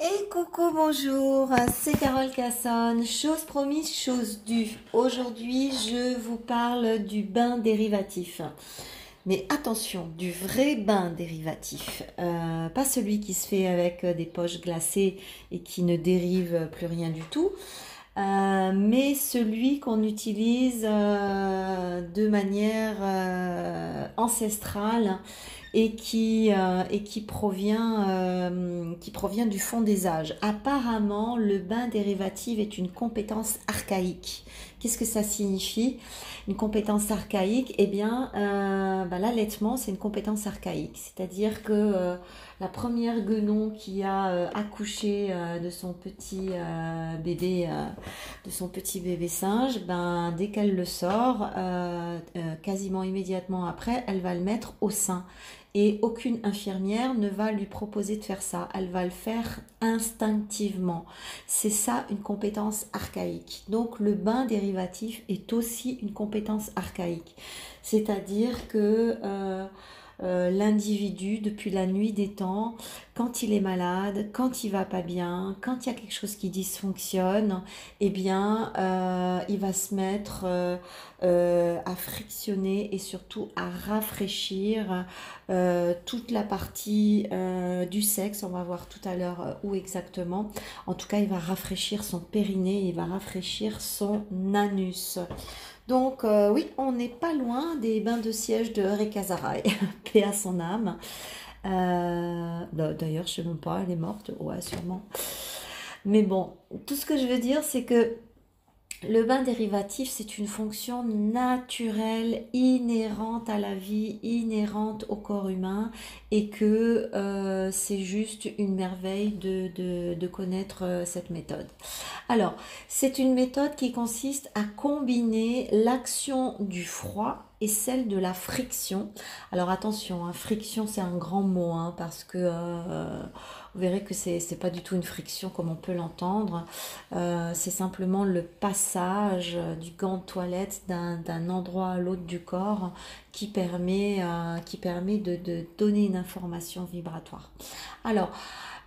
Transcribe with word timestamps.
Et 0.00 0.28
coucou, 0.30 0.70
bonjour, 0.72 1.50
c'est 1.74 1.98
Carole 1.98 2.30
Casson, 2.30 3.02
chose 3.04 3.40
promise, 3.40 3.92
chose 3.92 4.44
due. 4.46 4.78
Aujourd'hui, 4.92 5.72
je 5.72 6.16
vous 6.20 6.36
parle 6.36 7.00
du 7.00 7.24
bain 7.24 7.58
dérivatif. 7.58 8.40
Mais 9.26 9.44
attention, 9.48 10.08
du 10.16 10.30
vrai 10.30 10.76
bain 10.76 11.10
dérivatif, 11.10 12.04
euh, 12.20 12.68
pas 12.68 12.84
celui 12.84 13.18
qui 13.18 13.34
se 13.34 13.48
fait 13.48 13.66
avec 13.66 14.06
des 14.06 14.24
poches 14.24 14.60
glacées 14.60 15.16
et 15.50 15.58
qui 15.62 15.82
ne 15.82 15.96
dérive 15.96 16.68
plus 16.70 16.86
rien 16.86 17.10
du 17.10 17.22
tout, 17.22 17.50
euh, 18.18 18.72
mais 18.72 19.16
celui 19.16 19.80
qu'on 19.80 20.04
utilise 20.04 20.86
euh, 20.88 22.02
de 22.02 22.28
manière 22.28 22.98
ancestrale 24.16 25.18
et 25.78 25.92
qui, 25.92 26.50
euh, 26.52 26.82
et 26.90 27.04
qui, 27.04 27.20
provient, 27.20 28.08
euh, 28.08 28.94
qui 29.00 29.12
provient 29.12 29.46
du 29.46 29.60
fond 29.60 29.80
des 29.80 30.08
âges. 30.08 30.34
Apparemment, 30.42 31.36
le 31.36 31.58
bain 31.58 31.86
dérivatif 31.86 32.58
est 32.58 32.78
une 32.78 32.88
compétence 32.88 33.60
archaïque. 33.68 34.44
Qu'est-ce 34.80 34.98
que 34.98 35.04
ça 35.04 35.22
signifie 35.22 35.98
Une 36.48 36.56
compétence 36.56 37.12
archaïque, 37.12 37.76
eh 37.78 37.86
bien, 37.86 38.32
euh, 38.34 39.04
bah, 39.04 39.20
l'allaitement, 39.20 39.76
c'est 39.76 39.92
une 39.92 39.98
compétence 39.98 40.48
archaïque. 40.48 40.96
C'est-à-dire 40.96 41.62
que 41.62 42.16
la 42.60 42.66
première 42.66 43.20
guenon 43.20 43.70
qui 43.70 44.02
a 44.02 44.48
accouché 44.56 45.32
de 45.62 45.70
son 45.70 45.92
petit 45.92 46.50
bébé, 47.24 47.68
de 48.44 48.50
son 48.50 48.68
petit 48.68 49.00
bébé 49.00 49.26
singe, 49.26 49.80
ben, 49.86 50.32
dès 50.36 50.50
qu'elle 50.50 50.76
le 50.76 50.84
sort, 50.84 51.50
quasiment 52.62 53.02
immédiatement 53.02 53.66
après, 53.66 54.04
elle 54.06 54.20
va 54.20 54.34
le 54.34 54.40
mettre 54.40 54.74
au 54.80 54.90
sein 54.90 55.24
et 55.74 55.98
aucune 56.02 56.40
infirmière 56.44 57.14
ne 57.14 57.28
va 57.28 57.52
lui 57.52 57.66
proposer 57.66 58.16
de 58.16 58.24
faire 58.24 58.42
ça. 58.42 58.68
Elle 58.74 58.90
va 58.90 59.04
le 59.04 59.10
faire 59.10 59.60
instinctivement. 59.80 61.04
C'est 61.46 61.70
ça 61.70 62.06
une 62.10 62.20
compétence 62.20 62.86
archaïque. 62.92 63.64
Donc 63.68 64.00
le 64.00 64.14
bain 64.14 64.44
dérivatif 64.46 65.22
est 65.28 65.52
aussi 65.52 65.98
une 66.02 66.12
compétence 66.12 66.70
archaïque. 66.74 67.36
C'est-à-dire 67.82 68.68
que 68.68 69.18
euh, 69.22 69.66
euh, 70.20 70.50
l'individu 70.50 71.38
depuis 71.38 71.70
la 71.70 71.86
nuit 71.86 72.12
des 72.12 72.28
temps, 72.28 72.76
quand 73.14 73.42
il 73.42 73.52
est 73.52 73.60
malade, 73.60 74.30
quand 74.32 74.64
il 74.64 74.70
va 74.70 74.84
pas 74.84 75.02
bien, 75.02 75.56
quand 75.60 75.86
il 75.86 75.90
y 75.90 75.92
a 75.92 75.94
quelque 75.94 76.12
chose 76.12 76.34
qui 76.34 76.50
dysfonctionne, 76.50 77.62
eh 78.00 78.10
bien, 78.10 78.72
euh, 78.78 79.38
il 79.48 79.58
va 79.58 79.72
se 79.72 79.94
mettre 79.94 80.44
euh, 80.44 81.78
à 81.84 81.94
frictionner 81.94 82.92
et 82.92 82.98
surtout 82.98 83.48
à 83.54 83.70
rafraîchir 83.70 85.06
toute 86.04 86.30
la 86.30 86.42
partie 86.42 87.26
du 87.90 88.02
sexe. 88.02 88.42
On 88.42 88.50
va 88.50 88.62
voir 88.64 88.86
tout 88.86 89.00
à 89.08 89.14
l'heure 89.14 89.58
où 89.62 89.74
exactement. 89.74 90.50
En 90.86 90.94
tout 90.94 91.08
cas, 91.08 91.18
il 91.18 91.28
va 91.28 91.38
rafraîchir 91.38 92.04
son 92.04 92.20
périnée, 92.20 92.82
il 92.82 92.94
va 92.94 93.06
rafraîchir 93.06 93.80
son 93.80 94.24
anus. 94.54 95.18
Donc 95.88 96.22
euh, 96.22 96.50
oui, 96.50 96.68
on 96.76 96.92
n'est 96.92 97.08
pas 97.08 97.32
loin 97.32 97.74
des 97.76 98.00
bains 98.00 98.18
de 98.18 98.30
siège 98.30 98.74
de 98.74 98.82
Rekazarai, 98.82 99.62
paix 100.12 100.22
à 100.22 100.34
son 100.34 100.60
âme. 100.60 100.98
Euh, 101.64 102.60
d'ailleurs, 102.72 103.26
je 103.26 103.40
ne 103.40 103.44
sais 103.44 103.44
même 103.44 103.56
pas, 103.56 103.80
elle 103.82 103.92
est 103.92 103.96
morte, 103.96 104.30
ouais, 104.38 104.60
sûrement. 104.60 105.02
Mais 106.04 106.22
bon, 106.22 106.52
tout 106.86 106.94
ce 106.94 107.06
que 107.06 107.16
je 107.16 107.26
veux 107.26 107.38
dire, 107.38 107.62
c'est 107.62 107.84
que 107.84 108.16
le 109.06 109.22
bain 109.22 109.42
dérivatif, 109.42 110.08
c'est 110.10 110.38
une 110.38 110.48
fonction 110.48 111.04
naturelle, 111.04 112.46
inhérente 112.52 113.48
à 113.48 113.58
la 113.58 113.74
vie, 113.74 114.18
inhérente 114.24 115.04
au 115.08 115.14
corps 115.14 115.48
humain, 115.48 115.92
et 116.32 116.48
que 116.48 117.08
euh, 117.14 117.70
c'est 117.70 118.00
juste 118.00 118.48
une 118.58 118.74
merveille 118.74 119.30
de, 119.30 120.26
connaître 120.26 120.84
euh, 120.84 121.04
cette 121.04 121.30
méthode. 121.30 121.68
Alors, 122.28 122.54
c'est 122.88 123.18
une 123.18 123.34
méthode 123.34 123.76
qui 123.76 123.92
consiste 123.92 124.50
à 124.54 124.64
combiner 124.64 125.68
l'action 125.70 126.56
du 126.58 126.84
froid 126.84 127.47
et 127.60 127.68
celle 127.68 128.08
de 128.08 128.16
la 128.16 128.34
friction. 128.34 129.10
Alors 129.50 129.70
attention, 129.70 130.24
hein, 130.24 130.32
friction 130.32 130.86
c'est 130.86 131.00
un 131.00 131.16
grand 131.16 131.42
mot 131.42 131.72
hein, 131.72 131.94
parce 131.96 132.22
que 132.22 132.38
euh, 132.38 133.22
vous 133.74 133.80
verrez 133.80 134.02
que 134.04 134.14
c'est 134.14 134.58
pas 134.60 134.70
du 134.70 134.82
tout 134.82 134.94
une 134.94 135.02
friction 135.02 135.48
comme 135.48 135.68
on 135.68 135.74
peut 135.74 135.92
l'entendre. 135.92 136.66
Euh, 137.14 137.50
c'est 137.54 137.70
simplement 137.70 138.24
le 138.24 138.42
passage 138.42 139.58
du 139.80 139.90
gant 139.90 140.18
de 140.18 140.22
toilette 140.22 140.82
d'un 140.86 141.50
endroit 141.50 141.90
à 141.90 141.98
l'autre 141.98 142.22
du 142.22 142.40
corps 142.40 142.92
qui 143.32 143.48
permet, 143.48 144.18
euh, 144.20 144.58
qui 144.58 144.76
permet 144.76 145.18
de, 145.18 145.36
de, 145.36 145.66
donner 145.78 146.06
une 146.06 146.16
information 146.16 146.84
vibratoire. 146.84 147.50
Alors, 148.04 148.30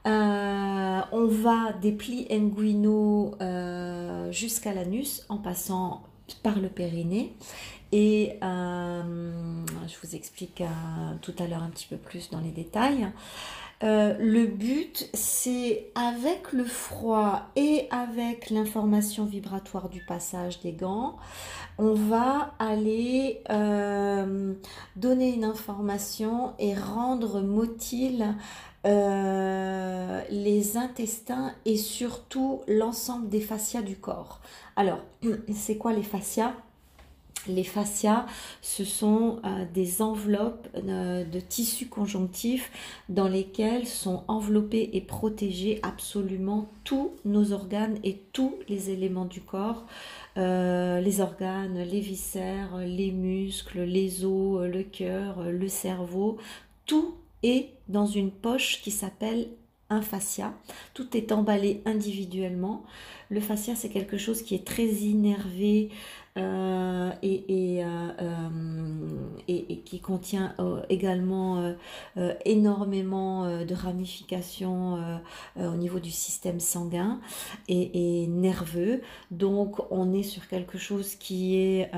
on 0.06 1.28
va 1.28 1.74
des 1.74 1.92
plis 1.92 2.26
inguinaux 2.32 3.36
jusqu'à 4.32 4.74
l'anus 4.74 5.26
en 5.30 5.38
passant 5.38 6.04
par 6.44 6.60
le 6.60 6.70
périnée 6.70 7.36
et 7.92 8.38
euh, 8.42 9.04
je 9.88 9.96
vous 10.02 10.16
explique 10.16 10.62
euh, 10.62 10.66
tout 11.22 11.34
à 11.40 11.48
l'heure 11.48 11.64
un 11.64 11.70
petit 11.70 11.88
peu 11.88 11.98
plus 11.98 12.30
dans 12.30 12.40
les 12.40 12.52
détails. 12.52 13.08
Euh, 13.84 14.16
le 14.20 14.46
but, 14.46 15.10
c'est 15.14 15.88
avec 15.96 16.54
le 16.54 16.64
froid 16.64 17.48
et 17.56 17.88
avec 17.90 18.52
l'information 18.52 19.26
vibratoire 19.26 19.90
du 19.90 20.06
passage 20.06 20.62
des 20.62 20.72
gants, 20.72 21.18
on 21.80 21.94
va 21.94 22.54
aller 22.60 23.42
donner 24.96 25.34
une 25.34 25.46
information 25.46 26.54
et 26.60 26.76
rendre 26.76 27.42
motile 27.42 28.36
les 28.84 30.78
intestins 30.78 31.54
et 31.66 31.78
surtout 31.78 32.62
l'ensemble 32.68 33.30
des 33.30 33.42
fascias 33.42 33.82
du 33.82 33.96
corps. 33.96 34.42
Alors, 34.76 35.00
c'est 35.56 35.78
quoi 35.78 35.92
les 35.92 36.04
fascias? 36.04 36.54
Les 37.48 37.64
fascias, 37.64 38.26
ce 38.62 38.84
sont 38.84 39.40
euh, 39.44 39.66
des 39.74 40.02
enveloppes 40.02 40.68
euh, 40.76 41.24
de 41.24 41.40
tissu 41.40 41.88
conjonctif 41.88 42.72
dans 43.10 43.28
lesquelles 43.28 43.88
sont 43.88 44.24
enveloppés 44.28 44.92
et 44.94 45.02
protégés 45.02 45.80
absolument 45.84 46.70
tous 46.84 47.12
nos 47.26 47.52
organes 47.52 47.98
et 48.04 48.22
tous 48.34 48.56
les 48.70 48.90
éléments 48.90 49.26
du 49.26 49.42
corps. 49.42 49.86
Euh, 50.38 51.02
les 51.02 51.20
organes, 51.20 51.84
les 51.84 52.00
viscères, 52.00 52.78
les 52.78 53.12
muscles, 53.12 53.82
les 53.82 54.24
os, 54.24 54.68
le 54.68 54.84
cœur, 54.84 55.44
le 55.52 55.68
cerveau, 55.68 56.38
tout 56.86 57.16
est 57.44 57.70
dans 57.88 58.06
une 58.06 58.32
poche 58.32 58.82
qui 58.82 58.92
s'appelle 58.92 59.48
un 59.92 60.02
fascia. 60.02 60.54
Tout 60.94 61.16
est 61.18 61.32
emballé 61.32 61.82
individuellement. 61.86 62.84
Le 63.30 63.42
fascia, 63.42 63.76
c'est 63.76 63.90
quelque 63.90 64.18
chose 64.18 64.42
qui 64.42 64.56
est 64.56 64.66
très 64.66 64.86
innervé, 64.86 65.90
euh, 66.38 67.12
euh, 67.24 68.12
euh, 68.22 68.50
et, 69.50 69.80
qui 69.80 70.00
contient 70.00 70.56
également 70.90 71.74
énormément 72.46 73.64
de 73.64 73.74
ramifications 73.76 75.20
au 75.58 75.76
niveau 75.76 76.00
du 76.00 76.12
système 76.12 76.60
sanguin 76.60 77.20
et, 77.68 78.28
nerveux. 78.28 79.02
Donc 79.32 79.82
on 79.92 80.14
est 80.14 80.24
sur 80.24 80.48
quelque 80.48 80.78
chose 80.78 81.16
qui 81.16 81.58
est 81.58 81.92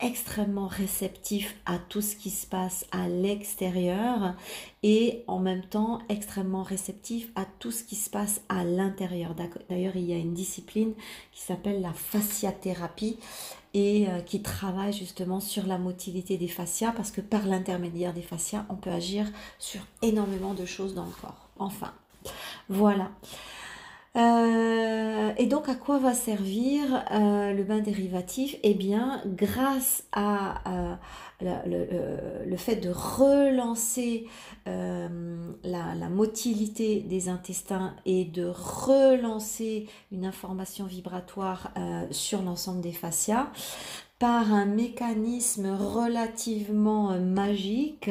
extrêmement 0.00 0.66
réceptif 0.66 1.56
à 1.66 1.78
tout 1.78 2.00
ce 2.00 2.16
qui 2.16 2.30
se 2.30 2.46
passe 2.46 2.86
à 2.90 3.08
l'extérieur 3.08 4.34
et 4.82 5.24
en 5.26 5.38
même 5.38 5.64
temps 5.64 6.00
extrêmement 6.08 6.62
réceptif 6.62 7.30
à 7.34 7.44
tout 7.58 7.70
ce 7.70 7.84
qui 7.84 7.96
se 7.96 8.08
passe 8.08 8.40
à 8.48 8.64
l'intérieur. 8.64 9.34
D'ailleurs, 9.68 9.96
il 9.96 10.04
y 10.04 10.12
a 10.12 10.16
une 10.16 10.32
discipline 10.32 10.94
qui 11.32 11.42
s'appelle 11.42 11.82
la 11.82 11.92
fasciathérapie 11.92 13.18
et 13.74 14.08
euh, 14.08 14.20
qui 14.20 14.42
travaille 14.42 14.92
justement 14.92 15.38
sur 15.38 15.66
la 15.66 15.78
motilité 15.78 16.38
des 16.38 16.48
fascias 16.48 16.92
parce 16.92 17.10
que 17.10 17.20
par 17.20 17.46
l'intermédiaire 17.46 18.14
des 18.14 18.22
fascias, 18.22 18.64
on 18.70 18.76
peut 18.76 18.90
agir 18.90 19.26
sur 19.58 19.80
énormément 20.02 20.54
de 20.54 20.64
choses 20.64 20.94
dans 20.94 21.04
le 21.04 21.12
corps. 21.20 21.48
Enfin, 21.58 21.92
voilà. 22.68 23.10
Euh, 24.16 25.32
et 25.36 25.46
donc 25.46 25.68
à 25.68 25.76
quoi 25.76 25.98
va 25.98 26.14
servir 26.14 27.04
euh, 27.12 27.52
le 27.52 27.62
bain 27.62 27.78
dérivatif? 27.78 28.56
Eh 28.64 28.74
bien, 28.74 29.22
grâce 29.26 30.04
à 30.12 30.98
le, 31.40 32.56
fait 32.56 32.76
de 32.76 32.90
relancer 32.90 34.26
la, 34.66 35.94
la, 35.94 36.08
motilité 36.08 37.00
des 37.00 37.28
intestins 37.28 37.94
et 38.04 38.24
de 38.24 38.46
relancer 38.46 39.88
une 40.12 40.26
information 40.26 40.84
vibratoire 40.84 41.70
sur 42.10 42.42
l'ensemble 42.42 42.80
des 42.80 42.92
fascias, 42.92 43.50
par 44.20 44.52
un 44.52 44.66
mécanisme 44.66 45.74
relativement 45.74 47.18
magique, 47.18 48.10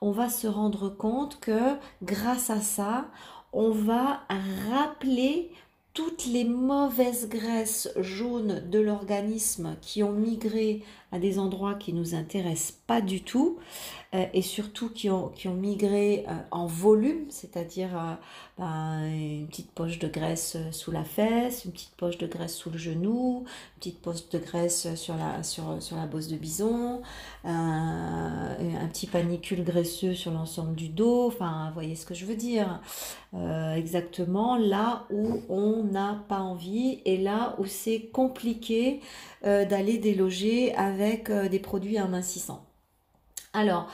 on 0.00 0.10
va 0.10 0.30
se 0.30 0.46
rendre 0.46 0.88
compte 0.88 1.40
que 1.40 1.76
grâce 2.02 2.48
à 2.48 2.60
ça, 2.60 3.04
on 3.52 3.70
va 3.70 4.24
rappeler 4.70 5.50
toutes 5.94 6.26
les 6.26 6.44
mauvaises 6.44 7.28
graisses 7.28 7.90
jaunes 7.98 8.62
de 8.70 8.78
l'organisme 8.78 9.76
qui 9.82 10.02
ont 10.02 10.12
migré 10.12 10.82
à 11.12 11.18
des 11.18 11.38
endroits 11.38 11.74
qui 11.74 11.92
nous 11.92 12.14
intéressent 12.14 12.78
pas 12.86 13.02
du 13.02 13.22
tout 13.22 13.58
euh, 14.14 14.26
et 14.34 14.42
surtout 14.42 14.90
qui 14.90 15.08
ont, 15.08 15.28
qui 15.28 15.48
ont 15.48 15.54
migré 15.54 16.26
euh, 16.28 16.32
en 16.50 16.66
volume, 16.66 17.24
c'est-à-dire 17.30 17.96
euh, 17.96 18.14
ben, 18.58 19.04
une 19.06 19.46
petite 19.46 19.70
poche 19.70 19.98
de 19.98 20.06
graisse 20.06 20.58
sous 20.70 20.90
la 20.90 21.02
fesse, 21.02 21.64
une 21.64 21.72
petite 21.72 21.94
poche 21.96 22.18
de 22.18 22.26
graisse 22.26 22.54
sous 22.54 22.68
le 22.68 22.76
genou, 22.76 23.44
une 23.46 23.78
petite 23.78 24.02
poche 24.02 24.28
de 24.28 24.38
graisse 24.38 24.94
sur 24.96 25.16
la, 25.16 25.42
sur, 25.42 25.82
sur 25.82 25.96
la 25.96 26.04
bosse 26.04 26.28
de 26.28 26.36
bison, 26.36 27.00
un 27.44 28.88
petit 28.92 29.06
panicule 29.06 29.64
graisseux 29.64 30.14
sur 30.14 30.30
l'ensemble 30.30 30.74
du 30.74 30.88
dos, 30.88 31.28
enfin, 31.28 31.68
vous 31.68 31.74
voyez 31.74 31.94
ce 31.94 32.04
que 32.04 32.14
je 32.14 32.26
veux 32.26 32.36
dire. 32.36 32.80
exactement 33.74 34.58
là 34.58 35.06
où 35.10 35.40
on 35.48 35.81
n'a 35.82 36.24
pas 36.28 36.40
envie 36.40 37.00
et 37.04 37.18
là 37.18 37.54
où 37.58 37.66
c'est 37.66 38.10
compliqué 38.12 39.00
d'aller 39.42 39.98
déloger 39.98 40.74
avec 40.74 41.30
des 41.30 41.58
produits 41.58 41.98
amincissants. 41.98 42.64
Alors, 43.52 43.88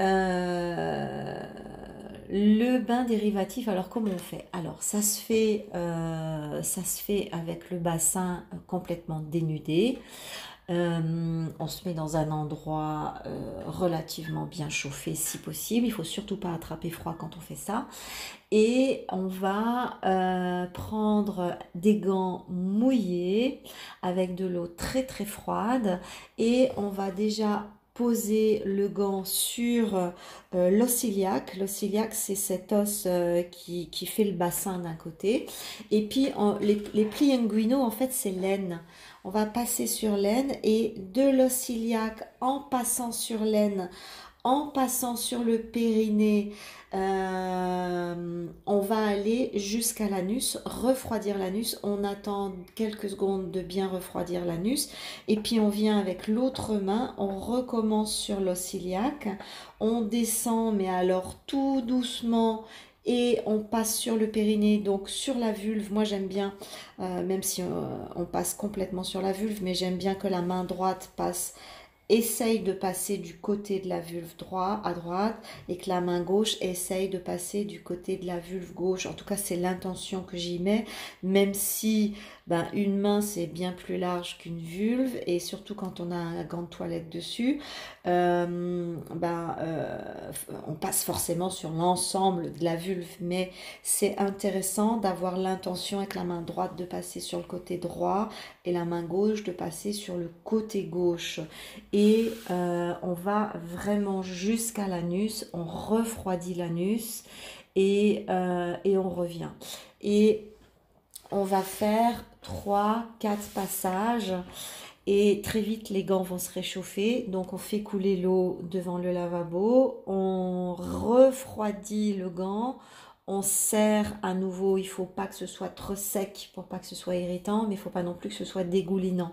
euh, 0.00 1.40
le 2.30 2.78
bain 2.78 3.04
dérivatif, 3.04 3.68
alors 3.68 3.88
comment 3.88 4.10
on 4.12 4.18
fait? 4.18 4.46
Alors, 4.52 4.82
ça 4.82 5.02
se 5.02 5.20
fait, 5.20 5.66
euh, 5.74 6.62
ça 6.62 6.82
se 6.82 7.02
fait 7.02 7.28
avec 7.32 7.70
le 7.70 7.78
bassin 7.78 8.44
complètement 8.66 9.20
dénudé. 9.20 9.98
Euh, 10.70 11.46
on 11.58 11.66
se 11.66 11.86
met 11.86 11.94
dans 11.94 12.16
un 12.16 12.30
endroit 12.30 13.14
relativement 13.66 14.46
bien 14.46 14.70
chauffé 14.70 15.14
si 15.14 15.38
possible. 15.38 15.86
Il 15.86 15.92
faut 15.92 16.04
surtout 16.04 16.36
pas 16.36 16.52
attraper 16.52 16.90
froid 16.90 17.14
quand 17.18 17.36
on 17.36 17.40
fait 17.40 17.54
ça. 17.54 17.86
Et 18.50 19.04
on 19.10 19.26
va 19.26 19.98
prendre 20.72 21.58
des 21.74 21.96
gants 21.96 22.44
mouillés 22.48 23.62
avec 24.02 24.34
de 24.34 24.46
l'eau 24.46 24.66
très 24.66 25.04
très 25.04 25.24
froide 25.24 26.00
et 26.38 26.70
on 26.76 26.88
va 26.88 27.10
déjà 27.10 27.66
poser 27.94 28.60
le 28.66 28.88
gant 28.88 29.24
sur 29.24 29.94
euh, 29.94 30.70
l'os 30.70 31.04
iliaque. 31.04 31.56
L'os 31.56 31.82
iliaque, 31.82 32.12
c'est 32.12 32.34
cet 32.34 32.72
os 32.72 33.04
euh, 33.06 33.42
qui, 33.44 33.88
qui, 33.88 34.06
fait 34.06 34.24
le 34.24 34.32
bassin 34.32 34.80
d'un 34.80 34.94
côté. 34.94 35.46
Et 35.92 36.02
puis, 36.02 36.28
les, 36.60 36.82
les 36.92 37.04
plis 37.04 37.32
inguinaux, 37.32 37.80
en 37.80 37.92
fait, 37.92 38.12
c'est 38.12 38.32
l'aine. 38.32 38.80
On 39.24 39.30
va 39.30 39.46
passer 39.46 39.86
sur 39.86 40.16
l'aine 40.16 40.52
et 40.62 40.94
de 41.14 41.22
l'os 41.22 41.70
en 42.42 42.60
passant 42.60 43.10
sur 43.10 43.42
l'aine, 43.42 43.88
en 44.44 44.66
passant 44.66 45.16
sur 45.16 45.42
le 45.42 45.58
périnée, 45.58 46.52
euh, 46.92 48.46
on 48.66 48.80
va 48.80 49.06
aller 49.06 49.50
jusqu'à 49.54 50.08
l'anus, 50.10 50.58
refroidir 50.66 51.38
l'anus. 51.38 51.80
On 51.82 52.04
attend 52.04 52.52
quelques 52.74 53.08
secondes 53.08 53.50
de 53.50 53.62
bien 53.62 53.88
refroidir 53.88 54.44
l'anus. 54.44 54.90
Et 55.26 55.36
puis 55.36 55.58
on 55.58 55.70
vient 55.70 55.98
avec 55.98 56.28
l'autre 56.28 56.74
main, 56.74 57.14
on 57.16 57.38
recommence 57.38 58.14
sur 58.14 58.40
l'os 58.40 58.76
On 59.80 60.02
descend, 60.02 60.76
mais 60.76 60.90
alors 60.90 61.36
tout 61.46 61.80
doucement 61.80 62.64
et 63.06 63.40
on 63.46 63.60
passe 63.60 63.96
sur 63.96 64.16
le 64.16 64.28
périnée, 64.28 64.78
donc 64.78 65.08
sur 65.08 65.36
la 65.38 65.52
vulve. 65.52 65.92
Moi 65.92 66.04
j'aime 66.04 66.26
bien, 66.26 66.54
euh, 67.00 67.22
même 67.22 67.42
si 67.42 67.62
euh, 67.62 67.66
on 68.16 68.24
passe 68.24 68.54
complètement 68.54 69.04
sur 69.04 69.20
la 69.20 69.32
vulve, 69.32 69.60
mais 69.62 69.74
j'aime 69.74 69.96
bien 69.96 70.14
que 70.14 70.28
la 70.28 70.42
main 70.42 70.64
droite 70.64 71.10
passe 71.16 71.54
essaye 72.10 72.60
de 72.60 72.72
passer 72.72 73.16
du 73.16 73.34
côté 73.38 73.80
de 73.80 73.88
la 73.88 74.00
vulve 74.00 74.36
droit 74.36 74.80
à 74.84 74.92
droite 74.92 75.36
et 75.68 75.76
que 75.76 75.88
la 75.88 76.00
main 76.00 76.20
gauche 76.20 76.56
essaye 76.60 77.08
de 77.08 77.18
passer 77.18 77.64
du 77.64 77.82
côté 77.82 78.16
de 78.16 78.26
la 78.26 78.38
vulve 78.38 78.74
gauche. 78.74 79.06
En 79.06 79.14
tout 79.14 79.24
cas, 79.24 79.38
c'est 79.38 79.56
l'intention 79.56 80.22
que 80.22 80.36
j'y 80.36 80.58
mets, 80.58 80.84
même 81.22 81.54
si 81.54 82.14
ben, 82.46 82.66
une 82.74 82.98
main 82.98 83.22
c'est 83.22 83.46
bien 83.46 83.72
plus 83.72 83.96
large 83.96 84.36
qu'une 84.38 84.58
vulve 84.58 85.18
et 85.26 85.38
surtout 85.38 85.74
quand 85.74 86.00
on 86.00 86.10
a 86.10 86.16
un 86.16 86.44
gant 86.44 86.62
de 86.62 86.66
toilette 86.66 87.08
dessus, 87.08 87.60
euh, 88.06 88.96
ben, 89.14 89.56
euh, 89.60 90.32
on 90.66 90.74
passe 90.74 91.04
forcément 91.04 91.48
sur 91.48 91.70
l'ensemble 91.70 92.52
de 92.52 92.64
la 92.64 92.76
vulve, 92.76 93.16
mais 93.20 93.50
c'est 93.82 94.18
intéressant 94.18 94.98
d'avoir 94.98 95.38
l'intention 95.38 95.98
avec 95.98 96.14
la 96.14 96.24
main 96.24 96.42
droite 96.42 96.76
de 96.76 96.84
passer 96.84 97.20
sur 97.20 97.38
le 97.38 97.44
côté 97.44 97.78
droit 97.78 98.28
et 98.66 98.72
la 98.72 98.84
main 98.84 99.02
gauche 99.02 99.42
de 99.44 99.52
passer 99.52 99.92
sur 99.94 100.16
le 100.16 100.30
côté 100.44 100.84
gauche 100.84 101.40
et 101.94 102.30
euh, 102.50 102.92
on 103.02 103.14
va 103.14 103.54
vraiment 103.62 104.22
jusqu'à 104.22 104.86
l'anus, 104.86 105.48
on 105.54 105.64
refroidit 105.64 106.54
l'anus 106.54 107.24
et, 107.74 108.26
et 108.84 108.96
on 108.98 109.10
revient. 109.10 109.50
Et 110.00 110.53
on 111.34 111.42
va 111.42 111.62
faire 111.62 112.24
3, 112.42 113.04
4 113.18 113.38
passages 113.48 114.32
et 115.08 115.42
très 115.42 115.60
vite 115.60 115.90
les 115.90 116.04
gants 116.04 116.22
vont 116.22 116.38
se 116.38 116.50
réchauffer. 116.52 117.24
Donc 117.28 117.52
on 117.52 117.58
fait 117.58 117.80
couler 117.80 118.16
l'eau 118.16 118.60
devant 118.70 118.98
le 118.98 119.12
lavabo, 119.12 120.04
on 120.06 120.74
refroidit 120.74 122.14
le 122.14 122.30
gant, 122.30 122.78
on 123.26 123.42
serre 123.42 124.16
à 124.22 124.32
nouveau, 124.32 124.78
il 124.78 124.84
faut 124.84 125.06
pas 125.06 125.26
que 125.26 125.34
ce 125.34 125.46
soit 125.46 125.68
trop 125.68 125.96
sec 125.96 126.50
pour 126.54 126.64
pas 126.64 126.78
que 126.78 126.86
ce 126.86 126.94
soit 126.94 127.16
irritant, 127.16 127.66
mais 127.66 127.74
il 127.74 127.78
faut 127.78 127.90
pas 127.90 128.04
non 128.04 128.14
plus 128.14 128.28
que 128.28 128.36
ce 128.36 128.44
soit 128.44 128.64
dégoulinant. 128.64 129.32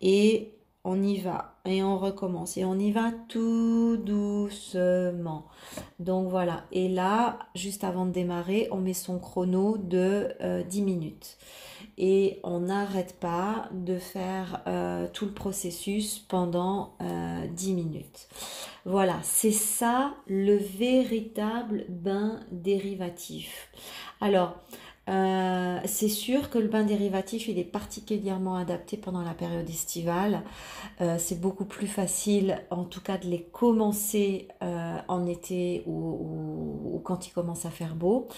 Et 0.00 0.57
on 0.84 1.02
y 1.02 1.18
va 1.18 1.58
et 1.64 1.82
on 1.82 1.98
recommence 1.98 2.56
et 2.56 2.64
on 2.64 2.78
y 2.78 2.92
va 2.92 3.10
tout 3.28 3.96
doucement. 3.96 5.46
Donc 5.98 6.28
voilà, 6.28 6.64
et 6.72 6.88
là, 6.88 7.38
juste 7.54 7.84
avant 7.84 8.06
de 8.06 8.12
démarrer, 8.12 8.68
on 8.70 8.78
met 8.78 8.94
son 8.94 9.18
chrono 9.18 9.76
de 9.76 10.28
10 10.68 10.80
euh, 10.80 10.84
minutes. 10.84 11.36
Et 12.00 12.38
on 12.44 12.60
n'arrête 12.60 13.18
pas 13.18 13.68
de 13.72 13.98
faire 13.98 14.62
euh, 14.68 15.08
tout 15.12 15.26
le 15.26 15.32
processus 15.32 16.20
pendant 16.20 16.94
10 17.00 17.04
euh, 17.70 17.74
minutes. 17.74 18.28
Voilà, 18.84 19.18
c'est 19.22 19.52
ça 19.52 20.14
le 20.28 20.56
véritable 20.56 21.86
bain 21.88 22.40
dérivatif. 22.52 23.68
Alors, 24.20 24.56
euh, 25.08 25.80
c'est 25.86 26.08
sûr 26.08 26.50
que 26.50 26.58
le 26.58 26.68
bain 26.68 26.84
dérivatif, 26.84 27.48
il 27.48 27.58
est 27.58 27.64
particulièrement 27.64 28.56
adapté 28.56 28.96
pendant 28.96 29.22
la 29.22 29.32
période 29.32 29.68
estivale. 29.68 30.42
Euh, 31.00 31.16
c'est 31.18 31.40
beaucoup 31.40 31.64
plus 31.64 31.86
facile, 31.86 32.62
en 32.70 32.84
tout 32.84 33.00
cas, 33.00 33.16
de 33.16 33.26
les 33.26 33.42
commencer 33.42 34.48
euh, 34.62 34.98
en 35.08 35.26
été 35.26 35.82
ou, 35.86 37.00
quand 37.04 37.26
il 37.26 37.30
commence 37.30 37.64
à 37.64 37.70
faire 37.70 37.94
beau. 37.94 38.28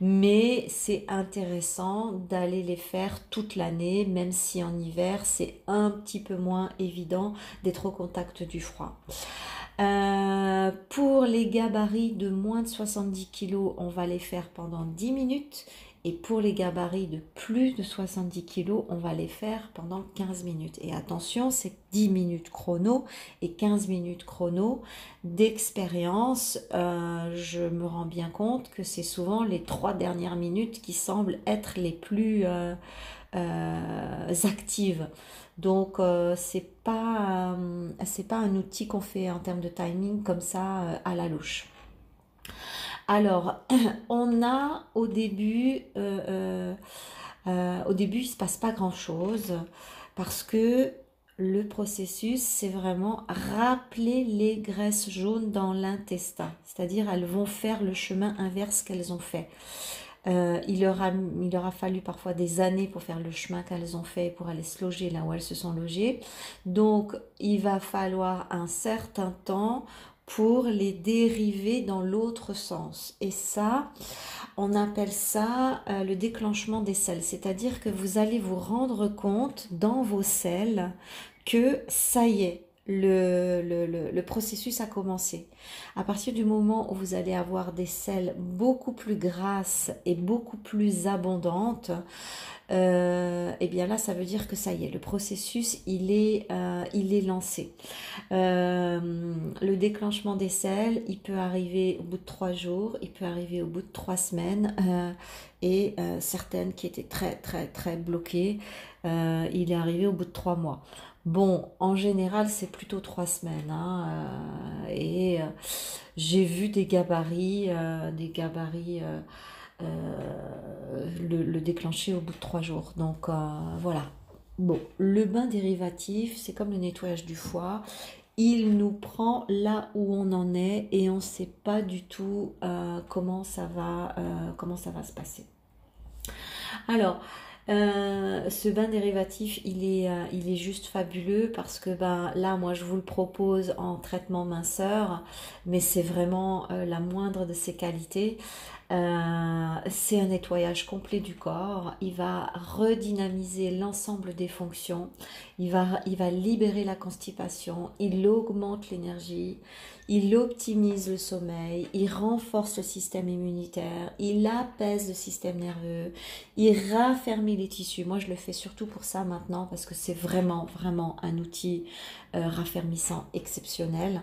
Mais 0.00 0.66
c'est 0.68 1.04
intéressant 1.08 2.12
d'aller 2.12 2.62
les 2.62 2.76
faire 2.76 3.26
toute 3.30 3.56
l'année, 3.56 4.04
même 4.04 4.32
si 4.32 4.62
en 4.62 4.78
hiver, 4.78 5.24
c'est 5.24 5.62
un 5.66 5.90
petit 5.90 6.20
peu 6.20 6.36
moins 6.36 6.70
évident 6.78 7.32
d'être 7.64 7.86
au 7.86 7.90
contact 7.90 8.42
du 8.42 8.60
froid. 8.60 8.98
pour 10.90 11.22
les 11.24 11.48
gabarits 11.48 12.12
de 12.12 12.28
moins 12.28 12.62
de 12.62 12.68
70 12.68 13.30
kg, 13.30 13.54
on 13.78 13.88
va 13.88 14.06
les 14.06 14.18
faire 14.18 14.48
pendant 14.50 14.84
10 14.84 15.12
minutes 15.12 15.66
et 16.04 16.12
pour 16.12 16.40
les 16.40 16.52
gabarits 16.54 17.08
de 17.08 17.18
plus 17.34 17.72
de 17.72 17.82
70 17.82 18.44
kg, 18.44 18.84
on 18.88 18.96
va 18.96 19.14
les 19.14 19.26
faire 19.26 19.70
pendant 19.74 20.02
15 20.14 20.44
minutes. 20.44 20.78
Et 20.80 20.94
attention, 20.94 21.50
c'est 21.50 21.72
10 21.92 22.08
minutes 22.08 22.50
chrono 22.50 23.04
et 23.42 23.52
15 23.52 23.88
minutes 23.88 24.24
chrono 24.24 24.82
d'expérience. 25.24 26.60
Euh, 26.72 27.34
je 27.34 27.60
me 27.60 27.84
rends 27.84 28.06
bien 28.06 28.30
compte 28.30 28.70
que 28.70 28.84
c'est 28.84 29.02
souvent 29.02 29.42
les 29.42 29.62
trois 29.62 29.92
dernières 29.92 30.36
minutes 30.36 30.80
qui 30.80 30.92
semblent 30.92 31.40
être 31.46 31.72
les 31.76 31.92
plus 31.92 32.44
euh, 32.44 32.74
euh, 33.34 34.34
actives. 34.44 35.08
Donc 35.58 35.96
c'est 36.36 36.82
pas 36.84 37.56
c'est 38.04 38.28
pas 38.28 38.38
un 38.38 38.54
outil 38.54 38.86
qu'on 38.86 39.00
fait 39.00 39.28
en 39.28 39.40
termes 39.40 39.60
de 39.60 39.68
timing 39.68 40.22
comme 40.22 40.40
ça 40.40 41.00
à 41.04 41.16
la 41.16 41.26
louche. 41.28 41.66
Alors, 43.10 43.64
on 44.10 44.42
a 44.42 44.84
au 44.94 45.06
début, 45.06 45.80
euh, 45.96 46.20
euh, 46.28 46.74
euh, 47.46 47.84
au 47.84 47.94
début, 47.94 48.18
il 48.18 48.26
se 48.26 48.36
passe 48.36 48.58
pas 48.58 48.70
grand 48.70 48.90
chose 48.90 49.54
parce 50.14 50.42
que 50.42 50.92
le 51.38 51.66
processus, 51.66 52.42
c'est 52.42 52.68
vraiment 52.68 53.24
rappeler 53.28 54.24
les 54.24 54.58
graisses 54.58 55.08
jaunes 55.08 55.50
dans 55.50 55.72
l'intestin. 55.72 56.52
C'est-à-dire, 56.64 57.08
elles 57.10 57.24
vont 57.24 57.46
faire 57.46 57.82
le 57.82 57.94
chemin 57.94 58.34
inverse 58.38 58.82
qu'elles 58.82 59.12
ont 59.12 59.20
fait. 59.20 59.48
il, 60.26 60.80
leur 60.80 61.00
a, 61.00 61.10
il 61.40 61.50
leur 61.50 61.64
a 61.64 61.70
fallu 61.70 62.00
parfois 62.00 62.34
des 62.34 62.60
années 62.60 62.88
pour 62.88 63.02
faire 63.02 63.20
le 63.20 63.30
chemin 63.30 63.62
qu'elles 63.62 63.96
ont 63.96 64.02
fait 64.02 64.30
pour 64.30 64.48
aller 64.48 64.64
se 64.64 64.84
loger 64.84 65.10
là 65.10 65.22
où 65.22 65.32
elles 65.32 65.40
se 65.40 65.54
sont 65.54 65.72
logées. 65.72 66.20
Donc, 66.66 67.14
il 67.38 67.60
va 67.60 67.78
falloir 67.78 68.48
un 68.50 68.66
certain 68.66 69.32
temps 69.44 69.86
pour 70.28 70.64
les 70.64 70.92
dériver 70.92 71.80
dans 71.80 72.02
l'autre 72.02 72.54
sens. 72.54 73.16
Et 73.20 73.30
ça, 73.30 73.90
on 74.56 74.74
appelle 74.74 75.12
ça 75.12 75.82
euh, 75.88 76.04
le 76.04 76.16
déclenchement 76.16 76.82
des 76.82 76.94
selles. 76.94 77.22
C'est-à-dire 77.22 77.80
que 77.80 77.88
vous 77.88 78.18
allez 78.18 78.38
vous 78.38 78.58
rendre 78.58 79.08
compte 79.08 79.68
dans 79.70 80.02
vos 80.02 80.22
selles 80.22 80.92
que 81.46 81.80
ça 81.88 82.26
y 82.26 82.42
est, 82.42 82.67
le, 82.88 84.20
processus 84.22 84.80
a 84.80 84.86
commencé. 84.86 85.46
À 85.96 86.04
partir 86.04 86.32
du 86.32 86.44
moment 86.44 86.92
où 86.92 86.94
vous 86.94 87.14
allez 87.14 87.34
avoir 87.34 87.72
des 87.72 87.86
selles 87.86 88.34
beaucoup 88.38 88.92
plus 88.92 89.16
grasses 89.16 89.90
et 90.06 90.14
beaucoup 90.14 90.56
plus 90.56 91.06
abondantes, 91.06 91.90
euh, 92.70 93.52
et 93.52 93.56
eh 93.64 93.68
bien 93.68 93.86
là, 93.86 93.96
ça 93.96 94.12
veut 94.12 94.26
dire 94.26 94.46
que 94.46 94.54
ça 94.54 94.72
y 94.72 94.84
est, 94.84 94.90
le 94.90 94.98
processus, 94.98 95.78
il 95.86 96.10
est, 96.10 96.46
euh, 96.50 96.84
lancé. 97.26 97.72
Euh, 98.30 99.00
le 99.62 99.76
déclenchement 99.76 100.36
des 100.36 100.50
selles, 100.50 101.02
il 101.08 101.18
peut 101.18 101.38
arriver 101.38 101.96
au 101.98 102.02
bout 102.02 102.18
de 102.18 102.24
trois 102.24 102.52
jours, 102.52 102.98
il 103.00 103.10
peut 103.10 103.24
arriver 103.24 103.62
au 103.62 103.66
bout 103.66 103.80
de 103.80 103.92
trois 103.92 104.18
semaines, 104.18 104.74
euh, 104.86 105.12
et 105.62 105.96
certaines 106.20 106.72
qui 106.72 106.86
étaient 106.86 107.02
très, 107.02 107.34
très, 107.34 107.66
très 107.66 107.96
bloquées, 107.96 108.60
il 109.04 109.72
est 109.72 109.74
arrivé 109.74 110.06
au 110.06 110.12
bout 110.12 110.24
de 110.24 110.30
trois 110.30 110.54
mois. 110.54 110.84
Bon, 111.28 111.72
en 111.78 111.94
général, 111.94 112.48
c'est 112.48 112.70
plutôt 112.70 113.00
trois 113.00 113.26
semaines. 113.26 113.70
Hein, 113.70 114.08
et 114.88 115.40
j'ai 116.16 116.44
vu 116.44 116.70
des 116.70 116.86
gabarits, 116.86 117.68
des 118.16 118.28
gabarits 118.30 119.02
euh, 119.80 121.04
le, 121.20 121.60
déclencher 121.60 122.14
au 122.14 122.20
bout 122.20 122.32
de 122.32 122.38
trois 122.38 122.62
jours. 122.62 122.92
Donc 122.96 123.28
euh, 123.28 123.32
voilà. 123.78 124.02
Bon, 124.58 124.80
le 124.98 125.24
bain 125.24 125.46
dérivatif, 125.46 126.36
c'est 126.36 126.52
comme 126.52 126.70
le 126.70 126.78
nettoyage 126.78 127.24
du 127.24 127.36
foie. 127.36 127.82
Il 128.36 128.76
nous 128.76 128.90
prend 128.90 129.44
là 129.48 129.90
où 129.94 130.14
on 130.14 130.32
en 130.32 130.54
est 130.54 130.88
et 130.90 131.10
on 131.10 131.16
ne 131.16 131.20
sait 131.20 131.50
pas 131.64 131.82
du 131.82 132.04
tout 132.04 132.54
euh, 132.64 133.00
comment, 133.08 133.44
ça 133.44 133.66
va, 133.66 134.14
comment 134.56 134.76
ça 134.76 134.90
va 134.90 135.02
se 135.02 135.12
passer. 135.12 135.44
Alors, 136.86 137.20
ce 137.68 138.68
bain 138.68 138.88
dérivatif, 138.88 139.60
il 139.64 139.84
est, 139.84 140.08
il 140.32 140.50
est 140.50 140.56
juste 140.56 140.86
fabuleux 140.86 141.52
parce 141.54 141.78
que 141.78 141.90
ben, 141.90 142.32
là, 142.34 142.56
moi, 142.56 142.74
je 142.74 142.84
vous 142.84 142.96
le 142.96 143.02
propose 143.02 143.74
en 143.76 143.96
traitement 143.96 144.44
minceur, 144.44 145.22
mais 145.66 145.80
c'est 145.80 146.02
vraiment 146.02 146.66
la 146.70 147.00
moindre 147.00 147.44
de 147.44 147.52
ses 147.52 147.74
qualités. 147.76 148.38
Euh, 148.90 149.74
c'est 149.90 150.18
un 150.18 150.26
nettoyage 150.26 150.86
complet 150.86 151.20
du 151.20 151.34
corps. 151.34 151.94
Il 152.00 152.14
va 152.14 152.46
redynamiser 152.54 153.70
l'ensemble 153.70 154.34
des 154.34 154.48
fonctions. 154.48 155.10
Il 155.58 155.70
va, 155.70 156.00
il 156.06 156.16
va 156.16 156.30
libérer 156.30 156.84
la 156.84 156.94
constipation. 156.94 157.90
Il 157.98 158.26
augmente 158.26 158.90
l'énergie 158.90 159.58
il 160.10 160.34
optimise 160.36 161.10
le 161.10 161.18
sommeil, 161.18 161.86
il 161.92 162.10
renforce 162.10 162.78
le 162.78 162.82
système 162.82 163.28
immunitaire, 163.28 164.14
il 164.18 164.46
apaise 164.46 165.08
le 165.08 165.14
système 165.14 165.58
nerveux, 165.58 166.14
il 166.56 166.74
raffermit 166.94 167.58
les 167.58 167.68
tissus. 167.68 168.06
Moi, 168.06 168.18
je 168.18 168.28
le 168.28 168.34
fais 168.34 168.54
surtout 168.54 168.86
pour 168.86 169.04
ça 169.04 169.24
maintenant 169.24 169.66
parce 169.66 169.84
que 169.84 169.94
c'est 169.94 170.14
vraiment, 170.14 170.66
vraiment 170.78 171.16
un 171.22 171.36
outil 171.36 171.84
euh, 172.34 172.48
raffermissant 172.48 173.26
exceptionnel. 173.34 174.22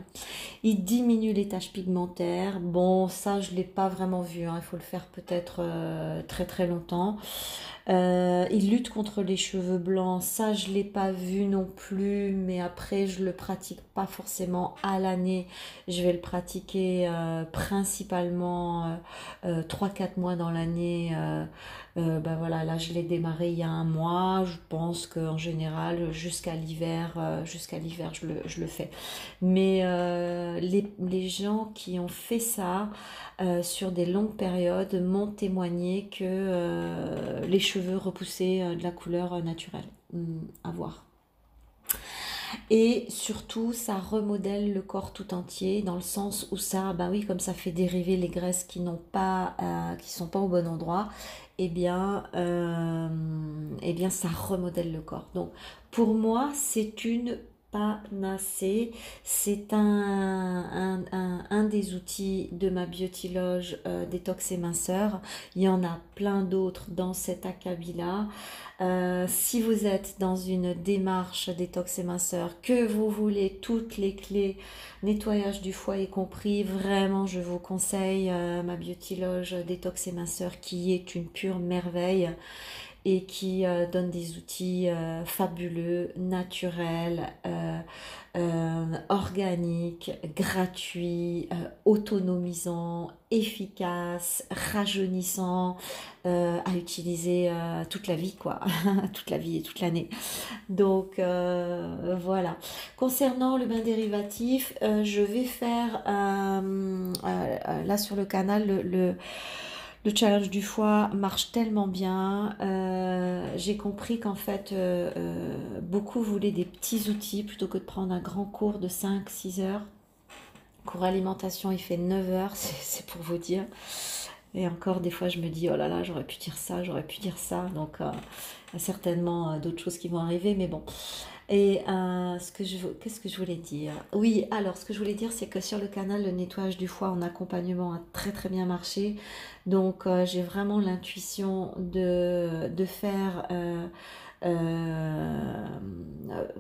Il 0.64 0.84
diminue 0.84 1.34
les 1.34 1.48
taches 1.48 1.72
pigmentaires. 1.72 2.60
Bon, 2.60 3.08
ça, 3.08 3.40
je 3.40 3.52
ne 3.52 3.58
l'ai 3.58 3.64
pas 3.64 3.88
vraiment 3.88 4.24
vu. 4.24 4.46
Hein. 4.46 4.55
Il 4.58 4.64
faut 4.64 4.78
le 4.78 4.84
faire 4.84 5.06
peut-être 5.06 5.58
euh, 5.60 6.22
très, 6.24 6.46
très 6.46 6.68
longtemps. 6.68 7.18
Euh, 7.88 8.48
il 8.50 8.72
lutte 8.72 8.90
contre 8.90 9.22
les 9.22 9.38
cheveux 9.38 9.78
blancs, 9.78 10.24
ça 10.24 10.54
je 10.54 10.70
l'ai 10.70 10.84
pas 10.84 11.12
vu 11.12 11.46
non 11.46 11.68
plus, 11.76 12.32
mais 12.32 12.60
après 12.60 13.06
je 13.06 13.24
le 13.24 13.32
pratique 13.32 13.80
pas 13.94 14.08
forcément 14.08 14.76
à 14.82 14.98
l'année. 14.98 15.48
Je 15.88 16.02
vais 16.02 16.14
le 16.14 16.20
pratiquer 16.20 17.08
euh, 17.08 17.44
principalement 17.44 18.98
3-4 19.44 19.46
euh, 19.46 20.08
mois 20.18 20.36
dans 20.36 20.50
l'année. 20.50 21.16
ben 21.96 22.36
voilà, 22.40 22.64
là 22.66 22.78
je 22.78 22.92
l'ai 22.92 23.04
démarré 23.04 23.50
il 23.52 23.60
y 23.60 23.64
a 23.64 23.70
un 23.70 23.86
mois. 23.86 24.44
Je 24.46 24.58
pense 24.68 25.06
qu'en 25.06 25.38
général 25.38 26.12
jusqu'à 26.12 26.56
l'hiver, 26.56 27.18
jusqu'à 27.46 27.78
l'hiver 27.78 28.12
je 28.14 28.26
le, 28.62 28.68
fais. 28.68 28.90
Mais 29.42 29.82
les, 30.60 30.92
les, 31.00 31.30
gens 31.30 31.72
qui 31.76 32.00
ont 32.00 32.08
fait 32.08 32.40
ça 32.40 32.90
sur 33.62 33.92
des 33.92 34.06
longues 34.06 34.36
périodes 34.36 35.02
m'ont 35.02 35.28
témoigné 35.28 36.10
que 36.10 37.46
les 37.48 37.60
cheveux 37.60 37.75
cheveux 37.76 37.98
repoussés 37.98 38.62
euh, 38.62 38.76
de 38.76 38.84
la 38.84 38.92
couleur 38.92 39.34
euh, 39.34 39.42
naturelle 39.42 39.88
hmm, 40.14 40.40
à 40.64 40.72
voir. 40.72 41.04
Et 42.70 43.06
surtout, 43.10 43.74
ça 43.74 43.96
remodèle 43.96 44.74
le 44.74 44.82
corps 44.82 45.12
tout 45.12 45.34
entier 45.34 45.82
dans 45.82 45.96
le 45.96 46.02
sens 46.02 46.48
où 46.52 46.58
ça, 46.58 46.94
bah 46.94 47.10
oui, 47.12 47.26
comme 47.26 47.40
ça 47.40 47.54
fait 47.54 47.72
dériver 47.72 48.16
les 48.16 48.30
graisses 48.30 48.64
qui 48.64 48.80
n'ont 48.80 49.02
pas, 49.12 49.56
euh, 49.62 49.96
qui 49.96 50.10
sont 50.10 50.28
pas 50.28 50.40
au 50.40 50.48
bon 50.48 50.66
endroit, 50.66 51.10
et 51.58 51.66
eh 51.66 51.70
bien, 51.70 52.24
et 52.34 53.90
eh 53.90 53.94
bien, 53.94 54.10
ça 54.10 54.28
remodèle 54.28 54.92
le 54.92 55.00
corps. 55.00 55.28
Donc, 55.34 55.52
pour 55.90 56.14
moi, 56.14 56.52
c'est 56.54 57.06
une 57.06 57.38
panacée. 57.76 58.92
C'est 59.24 59.74
un, 59.74 61.04
un, 61.50 61.64
des 61.66 61.94
outils 61.96 62.50
de 62.52 62.70
ma 62.70 62.86
biotiloge 62.86 63.78
euh, 63.86 64.06
détox 64.06 64.52
et 64.52 64.58
minceur. 64.58 65.20
Il 65.56 65.64
y 65.64 65.68
en 65.68 65.84
a 65.84 66.00
plein 66.16 66.44
d'autres 66.44 66.86
dans 66.90 67.14
cet 67.14 67.46
acabit-là. 67.46 68.28
Euh, 68.82 69.26
si 69.28 69.62
vous 69.62 69.86
êtes 69.86 70.16
dans 70.20 70.36
une 70.36 70.74
démarche 70.74 71.50
détox 71.50 72.00
et 72.00 72.04
minceur, 72.04 72.62
que 72.62 72.86
vous 72.86 73.10
voulez 73.10 73.60
toutes 73.62 73.98
les 73.98 74.16
clés, 74.16 74.58
nettoyage 75.04 75.62
du 75.62 75.74
foie 75.74 75.98
y 75.98 76.10
compris, 76.10 76.64
vraiment 76.64 77.26
je 77.26 77.40
vous 77.40 77.60
conseille 77.60 78.30
euh, 78.30 78.64
ma 78.64 78.76
biotiloge 78.76 79.56
détox 79.66 80.08
et 80.08 80.12
minceur 80.12 80.60
qui 80.60 80.94
est 80.94 81.16
une 81.16 81.26
pure 81.26 81.60
merveille 81.60 82.30
et 83.06 83.24
qui 83.26 83.66
euh, 83.66 83.86
donne 83.86 84.10
des 84.10 84.36
outils 84.36 84.90
euh, 84.90 85.24
fabuleux, 85.26 86.12
naturels, 86.18 87.32
euh, 87.46 87.80
organiques, 89.08 90.12
gratuits, 90.36 91.48
autonomisants, 91.86 93.12
efficaces, 93.32 94.46
rajeunissants, 94.52 95.78
à 96.26 96.76
utiliser 96.76 97.50
toute 97.90 98.08
la 98.08 98.16
vie, 98.16 98.36
quoi, 98.36 98.60
toute 99.14 99.30
la 99.30 99.38
vie 99.38 99.58
et 99.58 99.62
toute 99.62 99.80
l'année. 99.80 100.10
Donc 100.68 101.18
voilà. 101.18 102.58
Concernant 102.98 103.58
le 103.58 103.68
bain 103.68 103.80
dérivatif, 103.80 104.74
je 104.82 105.22
vais 105.22 105.46
faire 105.46 106.04
là 106.06 107.98
sur 107.98 108.18
le 108.18 108.26
canal 108.26 108.68
le 108.68 108.82
le 108.82 109.16
challenge 110.14 110.50
du 110.50 110.62
foie 110.62 111.10
marche 111.14 111.52
tellement 111.52 111.88
bien. 111.88 112.56
Euh, 112.62 113.52
j'ai 113.58 113.78
compris 113.78 114.20
qu'en 114.20 114.36
fait, 114.36 114.72
euh, 114.72 115.12
euh, 115.18 115.58
beaucoup 115.82 116.22
voulaient 116.22 116.52
des 116.52 116.66
petits 116.66 117.10
outils 117.10 117.44
plutôt 117.44 117.68
que 117.68 117.78
de 117.78 117.84
prendre 117.84 118.14
un 118.14 118.20
grand 118.20 118.46
cours 118.46 118.78
de 118.78 118.88
5-6 118.88 119.62
heures. 119.62 119.82
Cours 120.86 121.04
alimentation, 121.04 121.72
il 121.72 121.80
fait 121.80 121.98
9 121.98 122.30
heures, 122.30 122.52
c'est 122.56 123.06
pour 123.06 123.22
vous 123.22 123.38
dire. 123.38 123.64
Et 124.54 124.68
encore, 124.68 125.00
des 125.02 125.12
fois, 125.12 125.28
je 125.28 125.40
me 125.40 125.50
dis, 125.50 125.70
oh 125.70 125.76
là 125.76 125.88
là, 125.88 126.04
j'aurais 126.04 126.24
pu 126.24 126.38
dire 126.38 126.56
ça, 126.56 126.84
j'aurais 126.84 127.04
pu 127.04 127.20
dire 127.20 127.38
ça. 127.38 127.66
Donc, 127.74 127.98
certainement 128.78 129.60
d'autres 129.60 129.84
choses 129.84 129.98
qui 129.98 130.08
vont 130.08 130.20
arriver, 130.20 130.56
mais 130.56 130.68
bon. 130.68 130.82
Et 131.48 131.82
euh, 131.88 132.40
ce 132.40 132.52
que 132.52 132.64
je, 132.64 132.88
qu'est-ce 133.00 133.20
que 133.20 133.30
je 133.30 133.38
voulais 133.38 133.56
dire? 133.56 133.92
Oui, 134.14 134.46
alors 134.50 134.78
ce 134.78 134.86
que 134.86 134.94
je 134.94 135.00
voulais 135.00 135.14
dire, 135.14 135.32
c'est 135.32 135.46
que 135.46 135.60
sur 135.60 135.78
le 135.78 135.88
canal, 135.88 136.24
le 136.24 136.32
nettoyage 136.32 136.78
du 136.78 136.88
foie 136.88 137.10
en 137.10 137.22
accompagnement 137.22 137.94
a 137.94 138.02
très 138.14 138.32
très 138.32 138.50
bien 138.50 138.66
marché. 138.66 139.16
Donc 139.68 140.08
euh, 140.08 140.26
j'ai 140.26 140.42
vraiment 140.42 140.80
l'intuition 140.80 141.72
de, 141.78 142.70
de 142.70 142.86
faire... 142.86 143.48
Euh, 143.52 143.86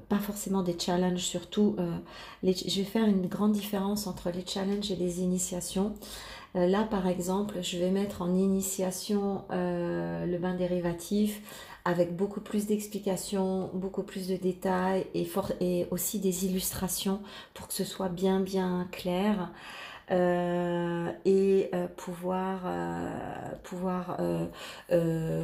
pas 0.09 0.17
forcément 0.17 0.63
des 0.63 0.75
challenges, 0.79 1.19
surtout, 1.19 1.75
je 2.41 2.77
vais 2.77 2.83
faire 2.83 3.05
une 3.05 3.27
grande 3.27 3.51
différence 3.51 4.07
entre 4.07 4.31
les 4.31 4.43
challenges 4.43 4.89
et 4.89 4.95
les 4.95 5.19
initiations. 5.19 5.93
là, 6.55 6.83
par 6.89 7.05
exemple, 7.05 7.59
je 7.61 7.77
vais 7.77 7.91
mettre 7.91 8.23
en 8.23 8.33
initiation 8.33 9.43
le 9.51 10.37
bain 10.37 10.55
dérivatif 10.55 11.41
avec 11.85 12.15
beaucoup 12.15 12.41
plus 12.41 12.65
d'explications, 12.65 13.69
beaucoup 13.73 14.03
plus 14.03 14.27
de 14.27 14.35
détails 14.35 15.05
et, 15.13 15.87
aussi 15.91 16.19
des 16.19 16.45
illustrations 16.45 17.21
pour 17.53 17.67
que 17.67 17.73
ce 17.73 17.83
soit 17.83 18.09
bien 18.09 18.39
bien 18.39 18.87
clair. 18.91 19.51
Euh, 20.11 21.11
et 21.25 21.69
euh, 21.73 21.87
pouvoir, 21.95 22.61
euh, 22.65 23.09
pouvoir 23.63 24.17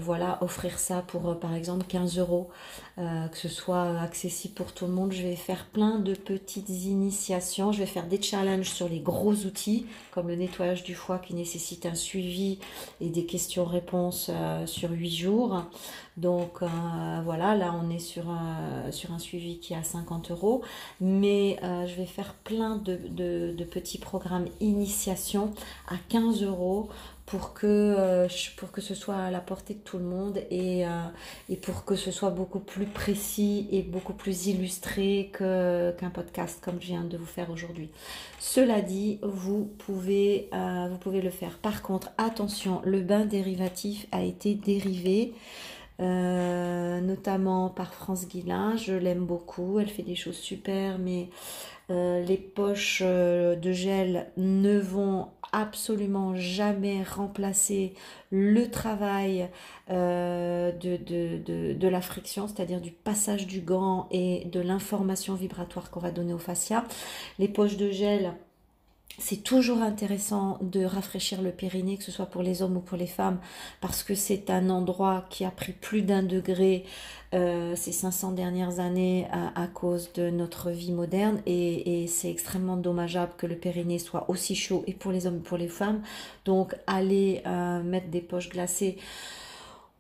voilà, 0.01 0.37
offrir 0.41 0.77
ça 0.77 1.03
pour 1.07 1.39
par 1.39 1.55
exemple 1.55 1.85
15 1.87 2.17
euros, 2.19 2.49
que 2.97 3.37
ce 3.37 3.47
soit 3.49 3.99
accessible 3.99 4.53
pour 4.53 4.73
tout 4.73 4.85
le 4.85 4.91
monde. 4.91 5.11
Je 5.11 5.21
vais 5.21 5.35
faire 5.35 5.65
plein 5.65 5.99
de 5.99 6.13
petites 6.13 6.69
initiations, 6.69 7.71
je 7.71 7.79
vais 7.79 7.85
faire 7.85 8.07
des 8.07 8.21
challenges 8.21 8.69
sur 8.69 8.87
les 8.87 8.99
gros 8.99 9.33
outils 9.33 9.85
comme 10.11 10.27
le 10.27 10.35
nettoyage 10.35 10.83
du 10.83 10.95
foie 10.95 11.19
qui 11.19 11.33
nécessite 11.33 11.85
un 11.85 11.95
suivi 11.95 12.59
et 12.99 13.09
des 13.09 13.25
questions-réponses 13.25 14.31
sur 14.65 14.91
8 14.91 15.09
jours. 15.09 15.63
Donc 16.17 16.59
voilà, 17.23 17.55
là 17.55 17.73
on 17.81 17.89
est 17.89 17.99
sur 17.99 18.29
un, 18.29 18.91
sur 18.91 19.11
un 19.11 19.19
suivi 19.19 19.59
qui 19.59 19.73
est 19.73 19.77
à 19.77 19.83
50 19.83 20.31
euros, 20.31 20.61
mais 20.99 21.57
je 21.61 21.95
vais 21.95 22.05
faire 22.05 22.33
plein 22.33 22.77
de, 22.77 22.97
de 23.07 23.63
petits 23.63 23.99
programmes 23.99 24.47
initiation 24.59 25.53
à 25.87 25.95
15 26.09 26.43
euros 26.43 26.89
pour 27.31 27.53
que, 27.53 27.65
euh, 27.65 28.27
pour 28.57 28.71
que 28.71 28.81
ce 28.81 28.93
soit 28.93 29.15
à 29.15 29.31
la 29.31 29.39
portée 29.39 29.75
de 29.75 29.79
tout 29.79 29.97
le 29.97 30.03
monde 30.03 30.39
et, 30.49 30.85
euh, 30.85 31.55
pour 31.61 31.85
que 31.85 31.95
ce 31.95 32.11
soit 32.11 32.29
beaucoup 32.29 32.59
plus 32.59 32.85
précis 32.85 33.69
et 33.71 33.83
beaucoup 33.83 34.11
plus 34.11 34.47
illustré 34.47 35.31
qu'un 35.37 36.09
podcast 36.09 36.59
comme 36.61 36.81
je 36.81 36.87
viens 36.87 37.05
de 37.05 37.15
vous 37.15 37.25
faire 37.25 37.49
aujourd'hui. 37.49 37.89
Cela 38.37 38.81
dit, 38.81 39.19
vous 39.23 39.63
pouvez, 39.77 40.49
euh, 40.53 40.89
vous 40.91 40.97
pouvez 40.97 41.21
le 41.21 41.29
faire. 41.29 41.57
Par 41.59 41.81
contre, 41.81 42.09
attention, 42.17 42.81
le 42.83 42.99
bain 42.99 43.23
dérivatif 43.23 44.07
a 44.11 44.23
été 44.23 44.55
dérivé. 44.55 45.33
Notamment 46.01 47.69
par 47.69 47.93
France 47.93 48.27
Guilin, 48.27 48.75
je 48.75 48.93
l'aime 48.93 49.25
beaucoup, 49.25 49.79
elle 49.79 49.89
fait 49.89 50.03
des 50.03 50.15
choses 50.15 50.37
super, 50.37 50.97
mais 50.97 51.29
les 51.89 52.37
poches 52.37 53.01
de 53.01 53.71
gel 53.71 54.31
ne 54.37 54.79
vont 54.79 55.27
absolument 55.51 56.35
jamais 56.35 57.03
remplacer 57.03 57.93
le 58.31 58.69
travail 58.69 59.49
euh, 59.89 60.71
de, 60.71 60.97
de, 61.73 61.87
la 61.87 62.01
friction, 62.01 62.47
c'est-à-dire 62.47 62.79
du 62.79 62.91
passage 62.91 63.47
du 63.47 63.59
gant 63.59 64.07
et 64.11 64.45
de 64.45 64.61
l'information 64.61 65.35
vibratoire 65.35 65.91
qu'on 65.91 65.99
va 65.99 66.11
donner 66.11 66.33
au 66.33 66.37
fascia. 66.37 66.85
Les 67.39 67.47
poches 67.47 67.77
de 67.77 67.91
gel, 67.91 68.33
c'est 69.17 69.43
toujours 69.43 69.81
intéressant 69.81 70.57
de 70.61 70.83
rafraîchir 70.83 71.41
le 71.41 71.51
périnée, 71.51 71.97
que 71.97 72.03
ce 72.03 72.11
soit 72.11 72.25
pour 72.25 72.43
les 72.43 72.61
hommes 72.61 72.77
ou 72.77 72.79
pour 72.81 72.97
les 72.97 73.07
femmes, 73.07 73.39
parce 73.79 74.03
que 74.03 74.15
c'est 74.15 74.49
un 74.49 74.69
endroit 74.69 75.25
qui 75.29 75.45
a 75.45 75.51
pris 75.51 75.73
plus 75.73 76.01
d'un 76.01 76.23
degré 76.23 76.85
euh, 77.33 77.75
ces 77.75 77.91
500 77.91 78.33
dernières 78.33 78.79
années 78.79 79.27
à, 79.31 79.67
cause 79.67 80.11
de 80.13 80.29
notre 80.29 80.69
vie 80.69 80.91
moderne 80.91 81.41
et, 81.45 82.05
c'est 82.07 82.29
extrêmement 82.29 82.75
dommageable 82.75 83.31
que 83.37 83.47
le 83.47 83.55
périnée 83.55 83.99
soit 83.99 84.29
aussi 84.29 84.53
chaud 84.53 84.83
et 84.85 84.93
pour 84.93 85.11
les 85.11 85.27
hommes 85.27 85.37
et 85.37 85.47
pour 85.47 85.57
les 85.57 85.69
femmes. 85.69 86.01
Donc 86.43 86.75
aller 86.87 87.41
euh, 87.45 87.81
mettre 87.83 88.07
des 88.07 88.21
poches 88.21 88.49
glacées 88.49 88.97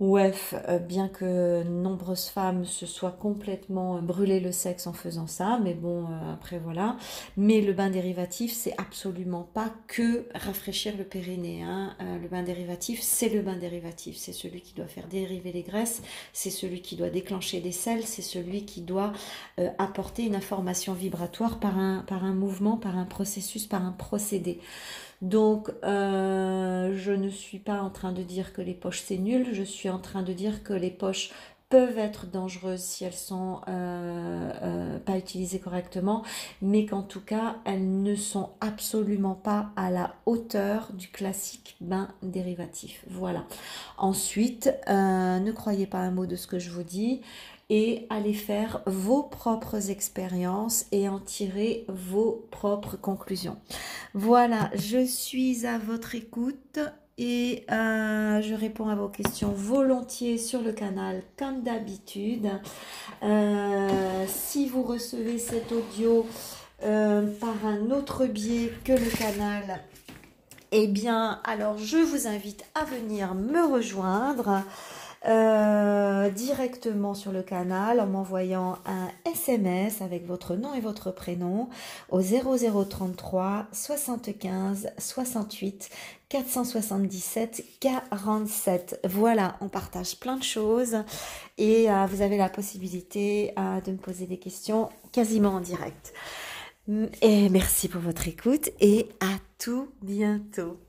Ouef, 0.01 0.55
euh, 0.67 0.79
bien 0.79 1.07
que 1.09 1.61
nombreuses 1.61 2.25
femmes 2.25 2.65
se 2.65 2.87
soient 2.87 3.11
complètement 3.11 4.01
brûlées 4.01 4.39
le 4.39 4.51
sexe 4.51 4.87
en 4.87 4.93
faisant 4.93 5.27
ça, 5.27 5.59
mais 5.63 5.75
bon, 5.75 6.05
euh, 6.05 6.33
après 6.33 6.57
voilà. 6.57 6.97
Mais 7.37 7.61
le 7.61 7.71
bain 7.73 7.91
dérivatif, 7.91 8.51
c'est 8.51 8.73
absolument 8.79 9.47
pas 9.53 9.71
que 9.85 10.25
rafraîchir 10.33 10.97
le 10.97 11.03
périnée. 11.03 11.61
Hein. 11.61 11.95
Euh, 12.01 12.17
le 12.17 12.27
bain 12.27 12.41
dérivatif, 12.41 12.99
c'est 13.03 13.29
le 13.29 13.43
bain 13.43 13.57
dérivatif. 13.57 14.17
C'est 14.17 14.33
celui 14.33 14.61
qui 14.61 14.73
doit 14.73 14.87
faire 14.87 15.05
dériver 15.07 15.51
les 15.51 15.61
graisses, 15.61 16.01
c'est 16.33 16.49
celui 16.49 16.81
qui 16.81 16.95
doit 16.95 17.11
déclencher 17.11 17.59
des 17.59 17.71
sels, 17.71 18.03
c'est 18.03 18.23
celui 18.23 18.65
qui 18.65 18.81
doit 18.81 19.13
apporter 19.77 20.23
une 20.23 20.35
information 20.35 20.93
vibratoire 20.93 21.59
par 21.59 21.77
un, 21.77 21.99
par 22.07 22.23
un 22.23 22.33
mouvement, 22.33 22.75
par 22.75 22.97
un 22.97 23.05
processus, 23.05 23.67
par 23.67 23.85
un 23.85 23.91
procédé. 23.91 24.61
Donc, 25.21 25.71
euh, 25.83 26.93
je 26.95 27.11
ne 27.11 27.29
suis 27.29 27.59
pas 27.59 27.81
en 27.81 27.91
train 27.91 28.11
de 28.11 28.23
dire 28.23 28.53
que 28.53 28.61
les 28.61 28.73
poches 28.73 29.03
c'est 29.05 29.17
nul, 29.17 29.47
je 29.53 29.63
suis 29.63 29.89
en 29.89 29.99
train 29.99 30.23
de 30.23 30.33
dire 30.33 30.63
que 30.63 30.73
les 30.73 30.89
poches 30.89 31.31
peuvent 31.69 31.99
être 31.99 32.25
dangereuses 32.25 32.81
si 32.81 33.05
elles 33.05 33.13
sont 33.13 33.61
euh, 33.67 34.51
euh, 34.61 34.99
pas 34.99 35.17
utilisées 35.17 35.59
correctement, 35.59 36.23
mais 36.61 36.85
qu'en 36.85 37.03
tout 37.03 37.21
cas 37.21 37.57
elles 37.63 38.01
ne 38.01 38.15
sont 38.15 38.49
absolument 38.59 39.35
pas 39.35 39.69
à 39.77 39.89
la 39.89 40.15
hauteur 40.25 40.89
du 40.91 41.07
classique 41.07 41.77
bain 41.79 42.09
dérivatif. 42.23 43.05
Voilà. 43.09 43.45
Ensuite, 43.97 44.73
ne 44.87 45.51
croyez 45.51 45.85
pas 45.85 45.99
un 45.99 46.11
mot 46.11 46.25
de 46.25 46.35
ce 46.35 46.47
que 46.47 46.59
je 46.59 46.71
vous 46.71 46.83
dis 46.83 47.21
et 47.71 48.05
allez 48.09 48.33
faire 48.33 48.81
vos 48.85 49.23
propres 49.23 49.89
expériences 49.89 50.87
et 50.91 51.07
en 51.07 51.19
tirer 51.19 51.85
vos 51.87 52.45
propres 52.51 52.97
conclusions. 52.97 53.55
Voilà, 54.13 54.69
je 54.75 55.05
suis 55.05 55.65
à 55.65 55.77
votre 55.77 56.13
écoute 56.13 56.79
et 57.17 57.63
euh, 57.71 58.41
je 58.41 58.53
réponds 58.55 58.89
à 58.89 58.95
vos 58.95 59.07
questions 59.07 59.53
volontiers 59.53 60.37
sur 60.37 60.61
le 60.61 60.73
canal 60.73 61.23
comme 61.37 61.63
d'habitude. 61.63 62.49
Euh, 63.23 64.25
si 64.27 64.67
vous 64.67 64.83
recevez 64.83 65.37
cet 65.37 65.71
audio 65.71 66.25
euh, 66.83 67.25
par 67.39 67.65
un 67.65 67.89
autre 67.91 68.25
biais 68.25 68.73
que 68.83 68.91
le 68.91 69.17
canal, 69.17 69.79
eh 70.73 70.87
bien 70.87 71.39
alors 71.45 71.77
je 71.77 71.99
vous 71.99 72.27
invite 72.27 72.65
à 72.75 72.83
venir 72.83 73.33
me 73.33 73.65
rejoindre. 73.73 74.61
Euh, 75.27 76.31
directement 76.31 77.13
sur 77.13 77.31
le 77.31 77.43
canal 77.43 77.99
en 77.99 78.07
m'envoyant 78.07 78.79
un 78.87 79.07
SMS 79.31 80.01
avec 80.01 80.25
votre 80.25 80.55
nom 80.55 80.73
et 80.73 80.79
votre 80.79 81.11
prénom 81.11 81.69
au 82.09 82.21
0033 82.21 83.67
75 83.71 84.89
68 84.97 85.89
477 86.29 87.63
47. 87.79 88.99
Voilà, 89.07 89.57
on 89.61 89.69
partage 89.69 90.19
plein 90.19 90.37
de 90.37 90.43
choses 90.43 90.97
et 91.59 91.91
euh, 91.91 92.07
vous 92.07 92.23
avez 92.23 92.37
la 92.37 92.49
possibilité 92.49 93.53
euh, 93.59 93.79
de 93.81 93.91
me 93.91 93.97
poser 93.97 94.25
des 94.25 94.37
questions 94.39 94.89
quasiment 95.11 95.49
en 95.49 95.61
direct. 95.61 96.13
Et 97.21 97.49
merci 97.49 97.89
pour 97.89 98.01
votre 98.01 98.27
écoute 98.27 98.71
et 98.79 99.07
à 99.19 99.37
tout 99.59 99.89
bientôt. 100.01 100.79